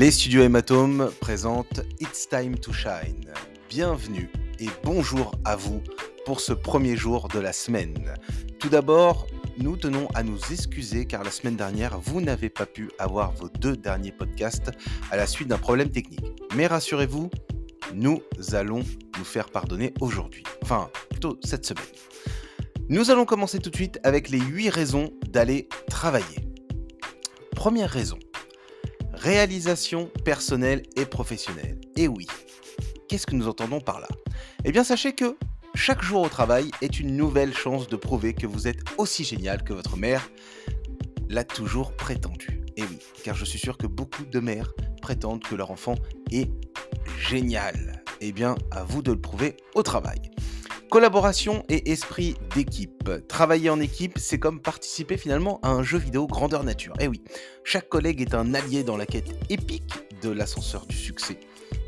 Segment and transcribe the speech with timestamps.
[0.00, 3.30] Les studios Hématome présentent It's Time to Shine.
[3.68, 5.82] Bienvenue et bonjour à vous
[6.24, 8.14] pour ce premier jour de la semaine.
[8.58, 9.26] Tout d'abord,
[9.58, 13.50] nous tenons à nous excuser car la semaine dernière, vous n'avez pas pu avoir vos
[13.50, 14.70] deux derniers podcasts
[15.10, 16.24] à la suite d'un problème technique.
[16.56, 17.30] Mais rassurez-vous,
[17.92, 18.22] nous
[18.54, 18.82] allons
[19.18, 20.44] nous faire pardonner aujourd'hui.
[20.62, 21.84] Enfin, plutôt cette semaine.
[22.88, 26.48] Nous allons commencer tout de suite avec les 8 raisons d'aller travailler.
[27.54, 28.18] Première raison,
[29.20, 31.78] réalisation personnelle et professionnelle.
[31.96, 32.26] Et oui,
[33.06, 34.08] qu'est-ce que nous entendons par là?
[34.64, 35.36] Eh bien, sachez que
[35.74, 39.62] chaque jour au travail est une nouvelle chance de prouver que vous êtes aussi génial
[39.62, 40.30] que votre mère
[41.28, 42.62] l'a toujours prétendu.
[42.76, 45.96] Et oui, car je suis sûr que beaucoup de mères prétendent que leur enfant
[46.32, 46.50] est
[47.18, 48.02] génial.
[48.22, 50.30] Eh bien, à vous de le prouver au travail.
[50.90, 53.08] Collaboration et esprit d'équipe.
[53.28, 56.94] Travailler en équipe, c'est comme participer finalement à un jeu vidéo grandeur nature.
[56.98, 57.22] Eh oui,
[57.62, 61.38] chaque collègue est un allié dans la quête épique de l'ascenseur du succès.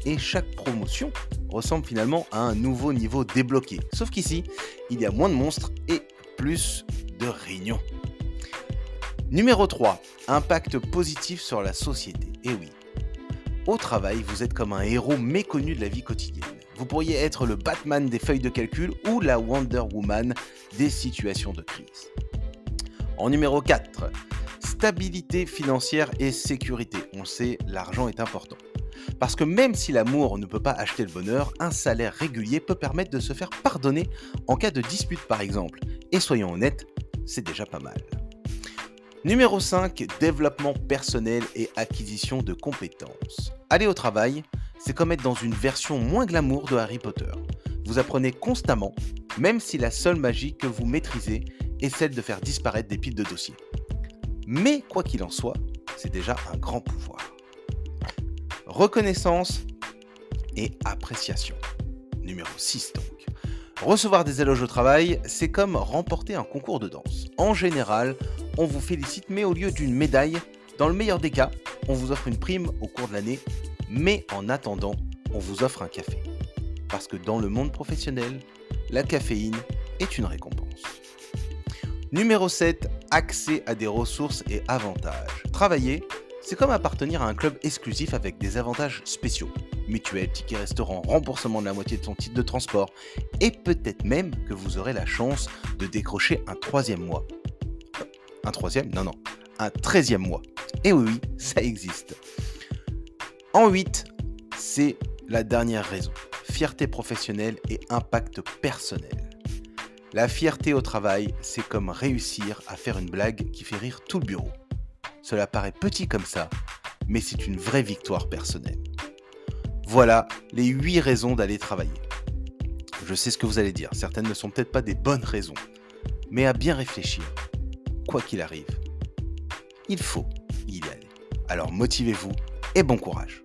[0.04, 1.10] Et chaque promotion
[1.50, 3.80] ressemble finalement à un nouveau niveau débloqué.
[3.92, 4.44] Sauf qu'ici,
[4.88, 6.02] il y a moins de monstres et
[6.36, 6.86] plus
[7.18, 7.80] de réunions.
[9.32, 10.00] Numéro 3.
[10.28, 12.28] Impact positif sur la société.
[12.44, 12.68] Eh oui.
[13.66, 16.61] Au travail, vous êtes comme un héros méconnu de la vie quotidienne.
[16.76, 20.34] Vous pourriez être le Batman des feuilles de calcul ou la Wonder Woman
[20.78, 22.10] des situations de crise.
[23.18, 24.10] En numéro 4,
[24.60, 26.98] stabilité financière et sécurité.
[27.14, 28.56] On sait, l'argent est important.
[29.20, 32.74] Parce que même si l'amour ne peut pas acheter le bonheur, un salaire régulier peut
[32.74, 34.08] permettre de se faire pardonner
[34.48, 35.80] en cas de dispute par exemple.
[36.10, 36.86] Et soyons honnêtes,
[37.26, 38.02] c'est déjà pas mal.
[39.24, 43.52] Numéro 5, développement personnel et acquisition de compétences.
[43.70, 44.42] Aller au travail,
[44.84, 47.30] c'est comme être dans une version moins glamour de Harry Potter.
[47.86, 48.94] Vous apprenez constamment,
[49.38, 51.44] même si la seule magie que vous maîtrisez
[51.80, 53.54] est celle de faire disparaître des piles de dossiers.
[54.46, 55.56] Mais quoi qu'il en soit,
[55.96, 57.32] c'est déjà un grand pouvoir.
[58.66, 59.62] Reconnaissance
[60.56, 61.54] et appréciation.
[62.20, 63.26] Numéro 6 donc.
[63.82, 67.26] Recevoir des éloges au travail, c'est comme remporter un concours de danse.
[67.36, 68.16] En général,
[68.58, 70.38] on vous félicite, mais au lieu d'une médaille,
[70.78, 71.50] dans le meilleur des cas,
[71.88, 73.40] on vous offre une prime au cours de l'année
[73.92, 74.94] mais en attendant,
[75.34, 76.18] on vous offre un café.
[76.88, 78.40] Parce que dans le monde professionnel,
[78.90, 79.56] la caféine
[80.00, 80.82] est une récompense.
[82.10, 85.42] Numéro 7, accès à des ressources et avantages.
[85.52, 86.04] Travailler,
[86.42, 89.50] c'est comme appartenir à un club exclusif avec des avantages spéciaux.
[89.88, 92.90] Mutuelle, ticket restaurant, remboursement de la moitié de son titre de transport.
[93.40, 95.48] Et peut-être même que vous aurez la chance
[95.78, 97.26] de décrocher un troisième mois.
[98.44, 98.90] Un troisième?
[98.94, 99.14] Non, non.
[99.58, 100.42] Un treizième mois.
[100.84, 102.16] Et oui, ça existe.
[103.54, 104.04] En 8,
[104.56, 104.96] c'est
[105.28, 106.10] la dernière raison.
[106.50, 109.30] Fierté professionnelle et impact personnel.
[110.14, 114.20] La fierté au travail, c'est comme réussir à faire une blague qui fait rire tout
[114.20, 114.48] le bureau.
[115.20, 116.48] Cela paraît petit comme ça,
[117.08, 118.82] mais c'est une vraie victoire personnelle.
[119.86, 121.90] Voilà les 8 raisons d'aller travailler.
[123.04, 125.54] Je sais ce que vous allez dire, certaines ne sont peut-être pas des bonnes raisons,
[126.30, 127.24] mais à bien réfléchir,
[128.08, 128.64] quoi qu'il arrive,
[129.90, 130.26] il faut
[130.66, 131.08] y aller.
[131.48, 132.32] Alors motivez-vous
[132.74, 133.42] et bon courage.